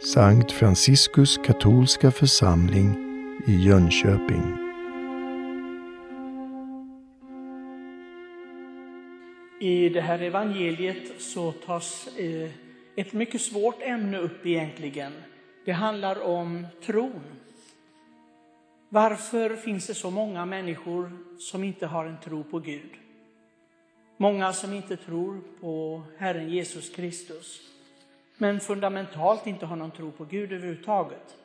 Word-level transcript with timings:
Sankt 0.00 0.52
Franciskus 0.52 1.38
katolska 1.38 2.10
församling 2.10 2.96
i 3.46 3.52
Jönköping. 3.52 4.56
I 9.60 9.88
det 9.88 10.00
här 10.00 10.22
evangeliet 10.22 11.20
så 11.20 11.52
tas 11.52 12.08
eh, 12.16 12.50
ett 12.96 13.12
mycket 13.12 13.40
svårt 13.40 13.82
ämne 13.82 14.18
upp 14.18 14.46
egentligen. 14.46 15.12
Det 15.64 15.72
handlar 15.72 16.22
om 16.22 16.66
tron. 16.86 17.22
Varför 18.88 19.56
finns 19.56 19.86
det 19.86 19.94
så 19.94 20.10
många 20.10 20.46
människor 20.46 21.12
som 21.38 21.64
inte 21.64 21.86
har 21.86 22.06
en 22.06 22.20
tro 22.20 22.44
på 22.44 22.58
Gud? 22.58 22.90
Många 24.16 24.52
som 24.52 24.72
inte 24.72 24.96
tror 24.96 25.40
på 25.60 26.02
Herren 26.18 26.48
Jesus 26.50 26.90
Kristus, 26.90 27.68
men 28.38 28.60
fundamentalt 28.60 29.46
inte 29.46 29.66
har 29.66 29.76
någon 29.76 29.90
tro 29.90 30.12
på 30.12 30.24
Gud 30.24 30.52
överhuvudtaget. 30.52 31.36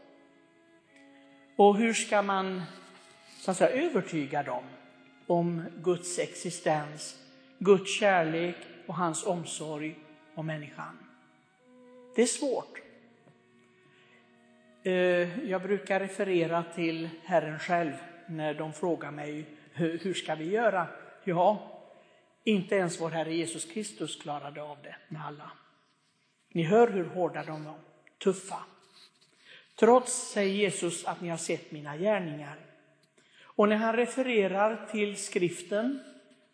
Och 1.55 1.77
hur 1.77 1.93
ska 1.93 2.21
man 2.21 2.61
så 3.39 3.51
att 3.51 3.57
säga, 3.57 3.85
övertyga 3.85 4.43
dem 4.43 4.63
om 5.27 5.63
Guds 5.83 6.19
existens, 6.19 7.17
Guds 7.59 7.99
kärlek 7.99 8.55
och 8.87 8.95
hans 8.95 9.25
omsorg 9.25 9.95
om 10.35 10.45
människan? 10.45 10.97
Det 12.15 12.21
är 12.21 12.25
svårt. 12.25 12.81
Eh, 14.83 15.49
jag 15.49 15.61
brukar 15.61 15.99
referera 15.99 16.63
till 16.63 17.09
Herren 17.23 17.59
själv 17.59 17.93
när 18.27 18.53
de 18.53 18.73
frågar 18.73 19.11
mig 19.11 19.45
hur 19.73 20.13
ska 20.13 20.35
vi 20.35 20.49
göra? 20.49 20.87
Ja, 21.23 21.71
inte 22.43 22.75
ens 22.75 23.01
vår 23.01 23.09
Herre 23.09 23.33
Jesus 23.33 23.65
Kristus 23.65 24.21
klarade 24.21 24.61
av 24.61 24.77
det 24.83 24.95
med 25.07 25.25
alla. 25.25 25.51
Ni 26.53 26.63
hör 26.63 26.87
hur 26.87 27.05
hårda 27.05 27.43
de 27.43 27.65
var, 27.65 27.79
tuffa. 28.17 28.63
Trots, 29.75 30.31
säger 30.31 30.53
Jesus, 30.53 31.05
att 31.05 31.21
ni 31.21 31.29
har 31.29 31.37
sett 31.37 31.71
mina 31.71 31.97
gärningar. 31.97 32.59
Och 33.41 33.69
när 33.69 33.75
han 33.75 33.95
refererar 33.95 34.87
till 34.91 35.17
skriften, 35.17 36.03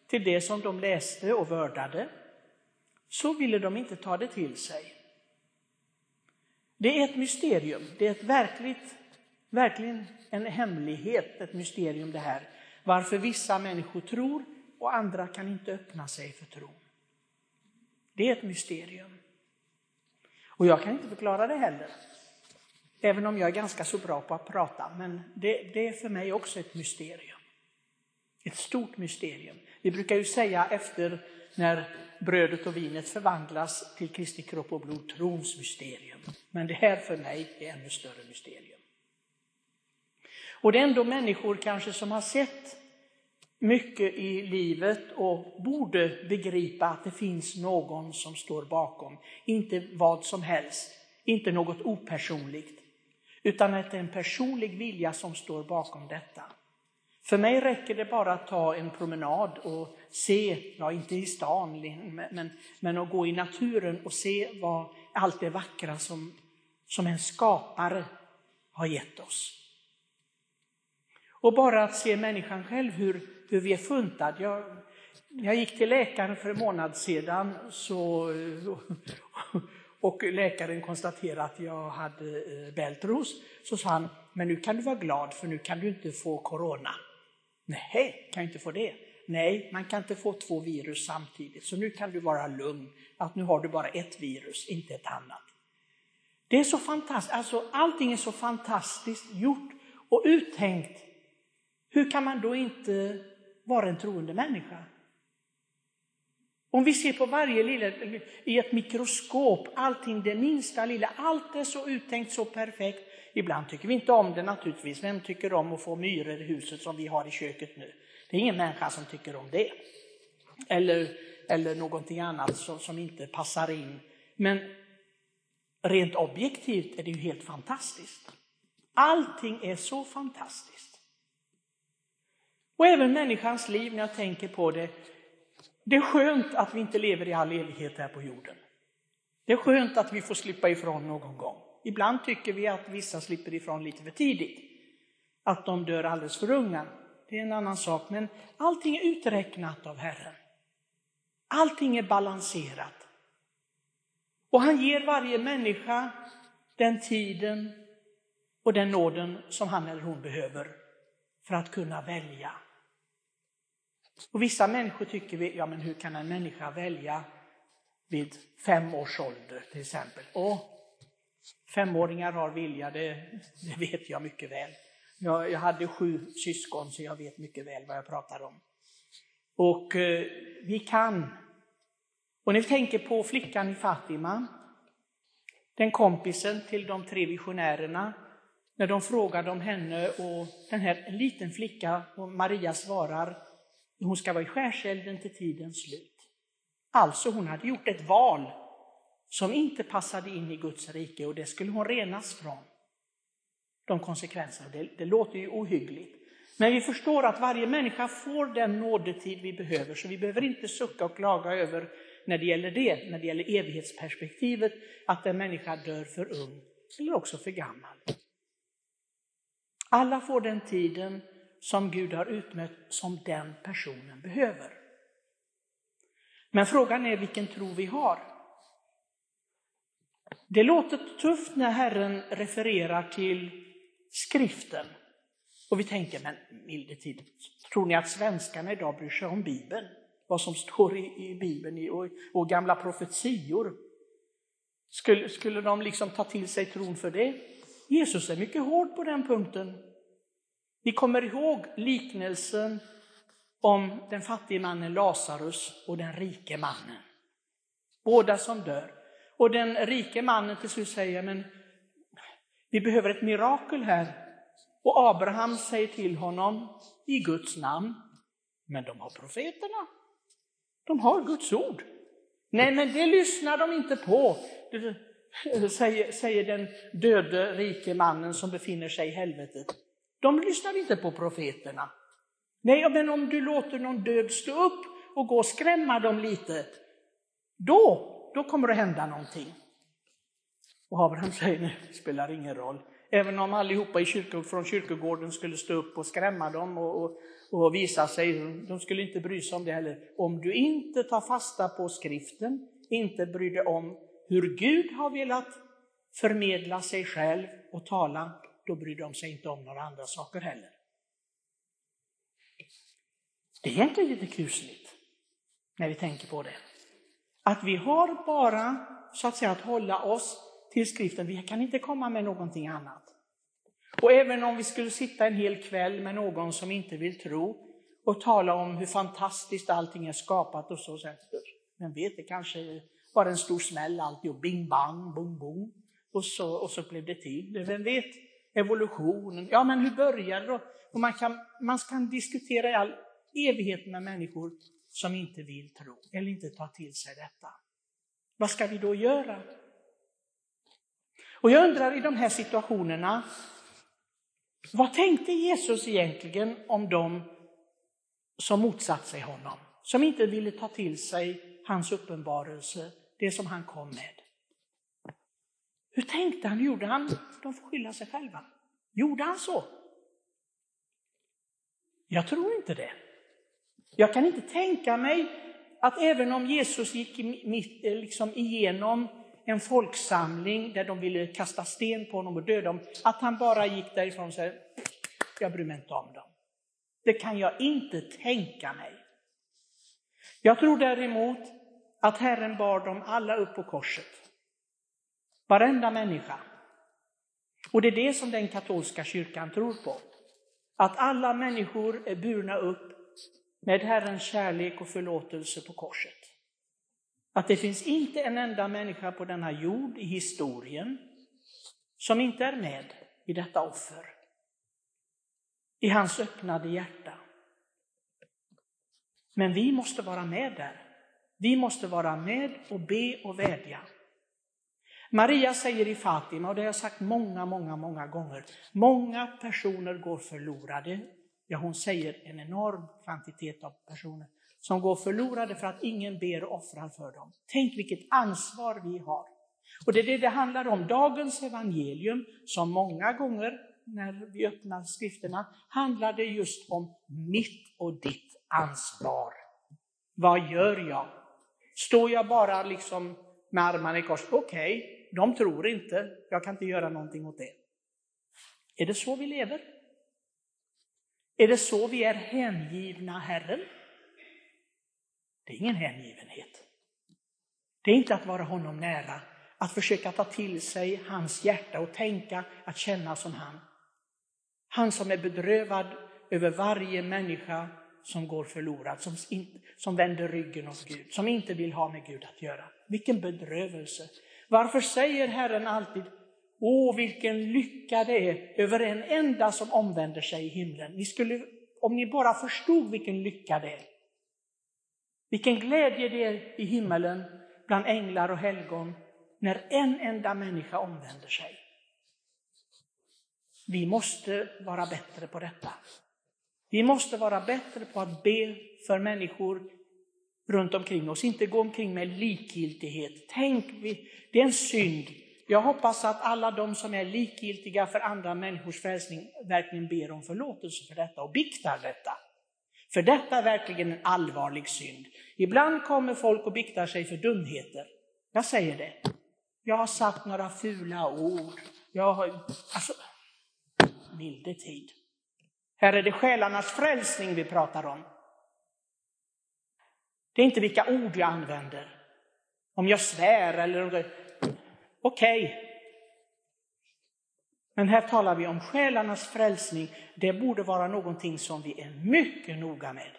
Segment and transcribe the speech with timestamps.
[0.08, 2.10] till det som de läste och vördade,
[3.10, 4.94] så ville de inte ta det till sig.
[6.78, 8.96] Det är ett mysterium, det är ett verkligt,
[9.50, 12.50] verkligen en hemlighet, ett mysterium det här.
[12.84, 14.46] Varför vissa människor tror
[14.80, 16.70] och andra kan inte öppna sig för tro.
[18.14, 19.12] Det är ett mysterium.
[20.60, 21.88] Och jag kan inte förklara det heller.
[23.02, 26.10] Även om jag är ganska så bra på att prata, men det, det är för
[26.10, 27.40] mig också ett mysterium.
[28.46, 29.58] Ett stort mysterium.
[29.82, 35.10] Vi brukar ju säga efter när brödet och vinet förvandlas till Kristi kropp och blod,
[35.10, 36.20] trons mysterium.
[36.52, 38.80] Men det här för mig är ännu större mysterium.
[40.62, 42.78] Och det är ändå människor kanske som har sett
[43.60, 49.18] mycket i livet och borde begripa att det finns någon som står bakom.
[49.46, 50.92] Inte vad som helst,
[51.24, 52.82] inte något opersonligt,
[53.44, 56.44] utan att det är en personlig vilja som står bakom detta.
[57.24, 61.82] För mig räcker det bara att ta en promenad och se, ja inte i stan,
[62.32, 62.50] men,
[62.80, 66.34] men att gå i naturen och se vad, allt det vackra som,
[66.88, 68.06] som en skapare
[68.72, 69.56] har gett oss.
[71.42, 74.36] Och bara att se människan själv, hur, hur vi är funtad.
[74.40, 74.64] Jag,
[75.30, 78.34] jag gick till läkaren för en månad sedan så,
[80.00, 83.42] och läkaren konstaterade att jag hade eh, bältros.
[83.64, 86.38] Så sa han, men nu kan du vara glad för nu kan du inte få
[86.38, 86.92] corona.
[87.66, 88.94] Nej, kan jag inte få det?
[89.28, 93.36] Nej, man kan inte få två virus samtidigt, så nu kan du vara lugn att
[93.36, 95.44] nu har du bara ett virus, inte ett annat.
[96.48, 99.72] Det är så fantastiskt, alltså allting är så fantastiskt gjort
[100.10, 101.04] och uttänkt.
[101.90, 103.26] Hur kan man då inte
[103.70, 104.84] vara en troende människa?
[106.72, 107.92] Om vi ser på varje lilla,
[108.44, 113.00] i ett mikroskop, allting det minsta lilla, allt är så uttänkt, så perfekt.
[113.34, 115.04] Ibland tycker vi inte om det naturligtvis.
[115.04, 117.94] Vem tycker om att få myror i huset som vi har i köket nu?
[118.30, 119.72] Det är ingen människa som tycker om det.
[120.68, 121.18] Eller,
[121.50, 124.00] eller någonting annat som, som inte passar in.
[124.36, 124.60] Men
[125.82, 128.32] rent objektivt är det ju helt fantastiskt.
[128.94, 130.89] Allting är så fantastiskt.
[132.80, 134.90] Och även människans liv, när jag tänker på det.
[135.84, 138.56] Det är skönt att vi inte lever i all evighet här på jorden.
[139.46, 141.58] Det är skönt att vi får slippa ifrån någon gång.
[141.84, 144.60] Ibland tycker vi att vissa slipper ifrån lite för tidigt.
[145.44, 146.86] Att de dör alldeles för unga.
[147.30, 150.34] Det är en annan sak, men allting är uträknat av Herren.
[151.48, 153.08] Allting är balanserat.
[154.52, 156.12] Och han ger varje människa
[156.76, 157.72] den tiden
[158.64, 160.68] och den nåden som han eller hon behöver
[161.48, 162.52] för att kunna välja.
[164.32, 167.24] Och vissa människor tycker vi, ja men hur kan en människa välja
[168.10, 168.36] vid
[168.66, 170.24] fem års ålder till exempel?
[170.34, 170.80] Och
[171.76, 173.26] Femåringar har vilja, det,
[173.64, 174.72] det vet jag mycket väl.
[175.20, 178.60] Jag, jag, hade sju syskon så jag vet mycket väl vad jag pratar om.
[179.56, 180.26] Och eh,
[180.64, 181.28] vi kan.
[182.44, 184.48] Och ni tänker på flickan i Fatima,
[185.76, 188.14] den kompisen till de tre visionärerna,
[188.76, 193.49] när de frågade om henne och den här en liten flicka, och Maria svarar,
[194.08, 196.16] hon ska vara i skärselden till tidens slut.
[196.92, 198.52] Alltså hon hade gjort ett val
[199.30, 202.64] som inte passade in i Guds rike och det skulle hon renas från.
[203.86, 206.16] De konsekvenserna, det, det låter ju ohyggligt.
[206.58, 210.68] Men vi förstår att varje människa får den nådetid vi behöver, så vi behöver inte
[210.68, 211.90] sucka och klaga över
[212.26, 214.74] när det gäller det, när det gäller evighetsperspektivet,
[215.08, 216.62] att en människa dör för ung
[217.00, 217.98] eller också för gammal.
[219.90, 221.22] Alla får den tiden
[221.60, 224.74] som Gud har utmätt som den personen behöver.
[226.52, 228.20] Men frågan är vilken tro vi har.
[230.48, 233.66] Det låter tufft när Herren refererar till
[234.10, 234.86] skriften.
[235.70, 236.36] Och vi tänker, men
[236.66, 237.26] milde tid,
[237.74, 239.88] tror ni att svenskarna idag bryr sig om Bibeln?
[240.28, 243.74] Vad som står i, i Bibeln och, och gamla profetior?
[244.90, 247.42] Skulle, skulle de liksom ta till sig tron för det?
[247.88, 249.78] Jesus är mycket hård på den punkten.
[250.90, 252.80] Vi kommer ihåg liknelsen
[253.62, 257.02] om den fattige mannen Lazarus och den rike mannen.
[258.06, 258.92] Båda som dör.
[259.38, 261.44] Och den rike mannen till slut säger, men
[262.70, 264.08] vi behöver ett mirakel här.
[264.84, 267.94] Och Abraham säger till honom, i Guds namn,
[268.66, 269.88] men de har profeterna.
[270.84, 271.84] De har Guds ord.
[272.52, 274.38] Nej, men det lyssnar de inte på,
[275.70, 276.68] säger, säger den
[277.02, 279.89] döde rike mannen som befinner sig i helvetet.
[280.20, 281.90] De lyssnar inte på profeterna.
[282.62, 284.86] Nej, men om du låter någon död stå upp
[285.16, 286.66] och gå och skrämma dem lite,
[287.58, 289.54] då, då kommer det hända någonting.
[290.90, 292.80] Och Abraham säger, nej, det spelar ingen roll.
[293.12, 297.20] Även om allihopa i kyrko, från kyrkogården skulle stå upp och skrämma dem och, och,
[297.52, 299.98] och visa sig, de skulle inte bry sig om det heller.
[300.18, 303.98] Om du inte tar fasta på skriften, inte bryr dig om
[304.30, 305.48] hur Gud har velat
[306.16, 308.32] förmedla sig själv och tala,
[308.70, 310.70] då bryr de sig inte om några andra saker heller.
[313.64, 314.96] Det är egentligen lite kusligt
[315.78, 316.56] när vi tänker på det.
[317.44, 320.40] Att vi har bara så att säga att hålla oss
[320.72, 323.04] till skriften, vi kan inte komma med någonting annat.
[324.02, 327.66] Och även om vi skulle sitta en hel kväll med någon som inte vill tro
[328.06, 331.08] och tala om hur fantastiskt allting är skapat och så, så
[331.78, 332.82] men vet det kanske
[333.14, 335.72] var en stor smäll alltid och bing bang, bong bong,
[336.12, 337.64] och så, och så blev det till.
[337.68, 340.62] Vem vet, evolutionen, ja men hur började det?
[340.94, 342.96] Och man kan, man kan diskutera i all
[343.34, 344.52] evighet med människor
[344.90, 347.54] som inte vill tro eller inte ta till sig detta.
[348.38, 349.42] Vad ska vi då göra?
[351.42, 353.24] Och jag undrar i de här situationerna,
[354.74, 357.22] vad tänkte Jesus egentligen om dem
[358.38, 359.58] som motsatt sig honom?
[359.84, 364.29] Som inte ville ta till sig hans uppenbarelse, det som han kom med.
[366.00, 366.66] Hur tänkte han?
[366.66, 367.10] Gjorde han?
[367.44, 368.46] De får skylla sig själva.
[368.94, 369.64] Gjorde han så?
[372.08, 372.92] Jag tror inte det.
[373.96, 375.28] Jag kan inte tänka mig
[375.82, 379.08] att även om Jesus gick eh, liksom igenom
[379.46, 383.66] en folksamling där de ville kasta sten på honom och döda honom, att han bara
[383.66, 384.50] gick därifrån och sa,
[385.40, 386.30] jag bryr mig inte om dem.
[387.04, 388.92] Det kan jag inte tänka mig.
[390.42, 391.40] Jag tror däremot
[392.00, 394.19] att Herren bar dem alla upp på korset.
[395.50, 396.40] Varenda människa.
[397.72, 399.98] Och det är det som den katolska kyrkan tror på.
[400.76, 402.94] Att alla människor är burna upp
[403.60, 406.18] med Herrens kärlek och förlåtelse på korset.
[407.34, 410.98] Att det finns inte en enda människa på denna jord i historien
[411.98, 412.86] som inte är med
[413.26, 414.06] i detta offer.
[415.80, 417.14] I hans öppnade hjärta.
[419.36, 420.82] Men vi måste vara med där.
[421.38, 423.80] Vi måste vara med och be och vädja.
[425.12, 429.94] Maria säger i Fatima, och det har jag sagt många, många, många gånger, många personer
[429.94, 431.00] går förlorade.
[431.48, 434.28] Ja, hon säger en enorm kvantitet av personer
[434.60, 437.34] som går förlorade för att ingen ber och offrar för dem.
[437.54, 439.26] Tänk vilket ansvar vi har.
[439.86, 440.88] Och det är det det handlar om.
[440.88, 443.52] Dagens evangelium, som många gånger
[443.84, 449.34] när vi öppnar skrifterna, handlar det just om mitt och ditt ansvar.
[450.16, 451.08] Vad gör jag?
[451.76, 453.16] Står jag bara liksom
[453.52, 454.26] med armarna i kors?
[454.32, 457.52] Okej, okay, de tror inte, jag kan inte göra någonting åt det.
[458.84, 459.62] Är det så vi lever?
[461.38, 463.60] Är det så vi är hängivna Herren?
[465.46, 466.64] Det är ingen hängivenhet.
[467.82, 469.22] Det är inte att vara honom nära,
[469.58, 473.60] att försöka ta till sig hans hjärta och tänka att känna som han.
[474.68, 475.88] Han som är bedrövad
[476.32, 477.68] över varje människa
[478.04, 479.16] som går förlorad, som,
[479.78, 482.66] som vänder ryggen åt Gud, som inte vill ha med Gud att göra.
[482.88, 484.04] Vilken bedrövelse!
[484.50, 486.04] Varför säger Herren alltid,
[486.60, 490.92] åh vilken lycka det är över en enda som omvänder sig i himlen.
[490.92, 491.46] Ni skulle,
[491.82, 493.82] om ni bara förstod vilken lycka det är.
[495.30, 497.24] Vilken glädje det är i himmelen
[497.68, 498.94] bland änglar och helgon
[499.40, 501.56] när en enda människa omvänder sig.
[503.68, 505.74] Vi måste vara bättre på detta.
[506.70, 508.56] Vi måste vara bättre på att be
[508.88, 509.79] för människor
[510.50, 513.12] runt omkring oss, inte gå omkring med likgiltighet.
[513.30, 513.66] Tänk,
[514.32, 515.08] det är en synd.
[515.48, 520.24] Jag hoppas att alla de som är likgiltiga för andra människors frälsning verkligen ber om
[520.24, 522.12] förlåtelse för detta och biktar detta.
[522.94, 525.06] För detta är verkligen en allvarlig synd.
[525.38, 527.86] Ibland kommer folk och biktar sig för dumheter.
[528.32, 528.94] Jag säger det.
[529.64, 531.60] Jag har sagt några fula ord.
[531.92, 532.28] Jag har,
[532.74, 532.94] alltså,
[534.18, 534.90] milde tid.
[535.78, 538.04] Här är det själarnas frälsning vi pratar om.
[540.40, 541.88] Det är inte vilka ord jag använder.
[542.76, 544.06] Om jag svär eller
[545.02, 545.44] okej.
[545.44, 545.50] Okay.
[547.76, 549.88] Men här talar vi om själarnas frälsning.
[550.16, 553.12] Det borde vara någonting som vi är mycket noga med.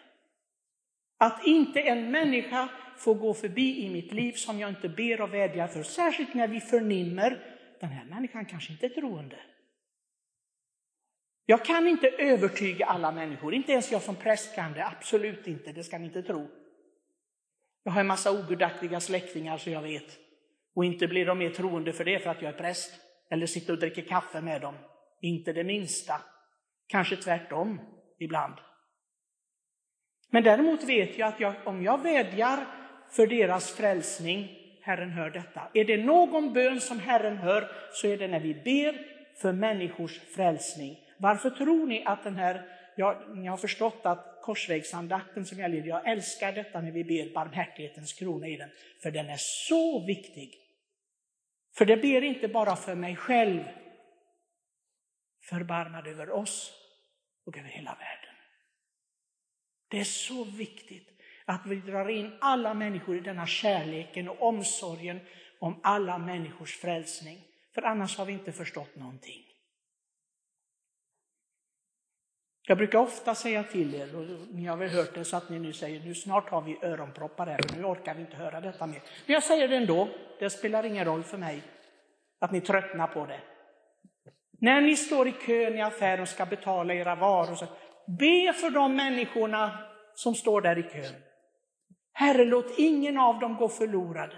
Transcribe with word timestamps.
Att 1.17 1.45
inte 1.45 1.81
en 1.81 2.11
människa 2.11 2.69
får 2.97 3.15
gå 3.15 3.33
förbi 3.33 3.85
i 3.85 3.89
mitt 3.89 4.11
liv 4.11 4.33
som 4.33 4.59
jag 4.59 4.69
inte 4.69 4.89
ber 4.89 5.21
och 5.21 5.33
vädjar 5.33 5.67
för. 5.67 5.83
Särskilt 5.83 6.33
när 6.33 6.47
vi 6.47 6.59
förnimmer, 6.59 7.39
den 7.79 7.89
här 7.89 8.05
människan 8.05 8.45
kanske 8.45 8.73
inte 8.73 8.85
är 8.85 8.89
troende. 8.89 9.39
Jag 11.45 11.65
kan 11.65 11.87
inte 11.87 12.07
övertyga 12.07 12.85
alla 12.85 13.11
människor, 13.11 13.53
inte 13.53 13.71
ens 13.71 13.91
jag 13.91 14.01
som 14.01 14.15
präst 14.15 14.55
kan 14.55 14.73
det, 14.73 14.85
absolut 14.85 15.47
inte, 15.47 15.71
det 15.71 15.83
ska 15.83 15.97
ni 15.97 16.05
inte 16.05 16.23
tro. 16.23 16.60
Jag 17.83 17.91
har 17.91 18.01
en 18.01 18.07
massa 18.07 18.31
ogudaktiga 18.31 18.99
släktingar 18.99 19.57
så 19.57 19.69
jag 19.69 19.81
vet. 19.81 20.19
Och 20.75 20.85
inte 20.85 21.07
blir 21.07 21.25
de 21.25 21.37
mer 21.37 21.49
troende 21.49 21.93
för 21.93 22.05
det 22.05 22.19
för 22.19 22.29
att 22.29 22.41
jag 22.41 22.53
är 22.53 22.57
präst. 22.57 22.93
Eller 23.29 23.47
sitter 23.47 23.73
och 23.73 23.79
dricker 23.79 24.01
kaffe 24.01 24.41
med 24.41 24.61
dem. 24.61 24.75
Inte 25.21 25.53
det 25.53 25.63
minsta. 25.63 26.21
Kanske 26.87 27.15
tvärtom 27.15 27.81
ibland. 28.19 28.53
Men 30.29 30.43
däremot 30.43 30.83
vet 30.83 31.17
jag 31.17 31.27
att 31.27 31.39
jag, 31.39 31.53
om 31.65 31.83
jag 31.83 32.03
vädjar 32.03 32.65
för 33.09 33.27
deras 33.27 33.71
frälsning, 33.71 34.57
Herren 34.81 35.09
hör 35.09 35.29
detta. 35.29 35.61
Är 35.73 35.85
det 35.85 35.97
någon 35.97 36.53
bön 36.53 36.81
som 36.81 36.99
Herren 36.99 37.37
hör 37.37 37.71
så 37.93 38.07
är 38.07 38.17
det 38.17 38.27
när 38.27 38.39
vi 38.39 38.53
ber 38.53 39.05
för 39.41 39.53
människors 39.53 40.19
frälsning. 40.19 40.97
Varför 41.17 41.49
tror 41.49 41.87
ni 41.87 42.03
att 42.05 42.23
den 42.23 42.35
här, 42.35 42.61
jag, 42.95 43.37
ni 43.37 43.47
har 43.47 43.57
förstått 43.57 44.05
att 44.05 44.39
korsvägsandakten 44.41 45.45
som 45.45 45.59
jag 45.59 45.71
leder, 45.71 45.87
jag 45.87 46.09
älskar 46.09 46.51
detta 46.51 46.81
när 46.81 46.91
vi 46.91 47.03
ber 47.03 47.33
barmhärtighetens 47.33 48.13
krona 48.13 48.47
i 48.47 48.57
den, 48.57 48.69
för 49.03 49.11
den 49.11 49.29
är 49.29 49.37
så 49.39 50.05
viktig. 50.05 50.57
För 51.77 51.85
det 51.85 51.97
ber 51.97 52.21
inte 52.21 52.47
bara 52.47 52.75
för 52.75 52.95
mig 52.95 53.15
själv, 53.15 53.63
förbarmad 55.49 56.07
över 56.07 56.29
oss 56.29 56.73
och 57.45 57.57
över 57.57 57.69
hela 57.69 57.91
världen. 57.91 58.35
Det 59.87 59.99
är 59.99 60.03
så 60.03 60.43
viktigt 60.43 61.07
att 61.45 61.65
vi 61.65 61.75
drar 61.75 62.09
in 62.09 62.37
alla 62.41 62.73
människor 62.73 63.17
i 63.17 63.19
denna 63.19 63.47
kärleken 63.47 64.29
och 64.29 64.41
omsorgen 64.41 65.19
om 65.59 65.79
alla 65.83 66.17
människors 66.17 66.77
frälsning. 66.77 67.47
För 67.73 67.81
annars 67.81 68.17
har 68.17 68.25
vi 68.25 68.33
inte 68.33 68.51
förstått 68.51 68.95
någonting. 68.95 69.43
Jag 72.71 72.77
brukar 72.77 72.99
ofta 72.99 73.35
säga 73.35 73.63
till 73.63 73.95
er, 73.95 74.15
och 74.15 74.25
ni 74.51 74.65
har 74.65 74.77
väl 74.77 74.89
hört 74.89 75.13
det 75.13 75.25
så 75.25 75.37
att 75.37 75.49
ni 75.49 75.59
nu 75.59 75.73
säger 75.73 75.99
nu 75.99 76.15
snart 76.15 76.49
har 76.49 76.61
vi 76.61 76.77
öronproppar 76.81 77.45
här, 77.45 77.59
nu 77.77 77.83
orkar 77.83 78.15
vi 78.15 78.21
inte 78.21 78.35
höra 78.35 78.61
detta 78.61 78.87
mer. 78.87 79.01
Men 79.25 79.33
jag 79.33 79.43
säger 79.43 79.67
det 79.67 79.75
ändå, 79.75 80.09
det 80.39 80.49
spelar 80.49 80.83
ingen 80.83 81.05
roll 81.05 81.23
för 81.23 81.37
mig 81.37 81.61
att 82.39 82.51
ni 82.51 82.61
tröttnar 82.61 83.07
på 83.07 83.25
det. 83.25 83.39
När 84.59 84.81
ni 84.81 84.95
står 84.95 85.27
i 85.27 85.31
kön 85.31 85.75
i 85.75 85.81
affären 85.81 86.21
och 86.21 86.27
ska 86.27 86.45
betala 86.45 86.93
era 86.93 87.15
varor, 87.15 87.55
så 87.55 87.65
be 88.19 88.53
för 88.53 88.69
de 88.69 88.95
människorna 88.95 89.79
som 90.15 90.35
står 90.35 90.61
där 90.61 90.77
i 90.77 90.83
kön. 90.83 91.15
Herre, 92.13 92.45
låt 92.45 92.79
ingen 92.79 93.17
av 93.17 93.39
dem 93.39 93.55
gå 93.55 93.69
förlorad. 93.69 94.35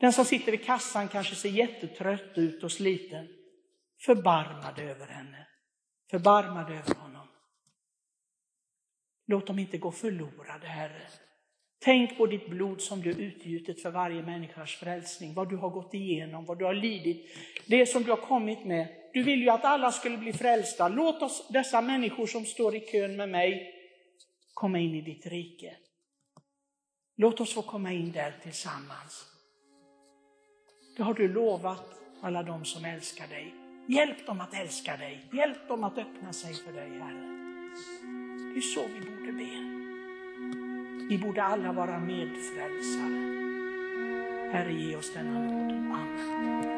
Den 0.00 0.12
som 0.12 0.24
sitter 0.24 0.52
vid 0.52 0.64
kassan 0.64 1.08
kanske 1.08 1.34
ser 1.34 1.48
jättetrött 1.48 2.38
ut 2.38 2.64
och 2.64 2.72
sliten. 2.72 3.28
Förbarma 4.06 4.72
dig 4.72 4.90
över 4.90 5.06
henne. 5.06 5.46
Förbarma 6.12 6.64
dig 6.64 6.78
över 6.78 6.94
honom. 6.94 7.26
Låt 9.26 9.46
dem 9.46 9.58
inte 9.58 9.78
gå 9.78 9.92
förlorade, 9.92 10.66
Herre. 10.66 11.02
Tänk 11.78 12.18
på 12.18 12.26
ditt 12.26 12.48
blod 12.48 12.80
som 12.80 13.02
du 13.02 13.10
utgjutit 13.10 13.82
för 13.82 13.90
varje 13.90 14.22
människas 14.22 14.70
frälsning, 14.70 15.34
vad 15.34 15.50
du 15.50 15.56
har 15.56 15.70
gått 15.70 15.94
igenom, 15.94 16.44
vad 16.44 16.58
du 16.58 16.64
har 16.64 16.74
lidit, 16.74 17.36
det 17.66 17.86
som 17.86 18.02
du 18.02 18.10
har 18.10 18.16
kommit 18.16 18.64
med. 18.64 18.88
Du 19.12 19.22
vill 19.22 19.42
ju 19.42 19.50
att 19.50 19.64
alla 19.64 19.92
skulle 19.92 20.18
bli 20.18 20.32
frälsta. 20.32 20.88
Låt 20.88 21.22
oss, 21.22 21.48
dessa 21.48 21.80
människor 21.80 22.26
som 22.26 22.44
står 22.44 22.74
i 22.74 22.80
kön 22.80 23.16
med 23.16 23.28
mig, 23.28 23.74
komma 24.54 24.78
in 24.78 24.94
i 24.94 25.00
ditt 25.00 25.26
rike. 25.26 25.76
Låt 27.16 27.40
oss 27.40 27.54
få 27.54 27.62
komma 27.62 27.92
in 27.92 28.12
där 28.12 28.34
tillsammans. 28.42 29.26
Det 30.96 31.02
har 31.02 31.14
du 31.14 31.32
lovat 31.32 31.84
alla 32.20 32.42
de 32.42 32.64
som 32.64 32.84
älskar 32.84 33.28
dig. 33.28 33.61
Hjälp 33.86 34.26
dem 34.26 34.40
att 34.40 34.54
älska 34.54 34.96
dig. 34.96 35.24
Hjälp 35.32 35.68
dem 35.68 35.84
att 35.84 35.98
öppna 35.98 36.32
sig 36.32 36.54
för 36.54 36.72
dig, 36.72 36.98
Herre. 36.98 37.28
Det 38.54 38.58
är 38.58 38.60
så 38.60 38.80
vi 38.94 39.10
borde 39.10 39.32
be. 39.32 39.82
Vi 41.08 41.18
borde 41.18 41.42
alla 41.42 41.72
vara 41.72 41.98
medfrälsare. 41.98 43.32
Herre, 44.52 44.72
ge 44.72 44.96
oss 44.96 45.14
denna 45.14 45.40
nåd. 45.40 45.72
Amen. 45.72 46.71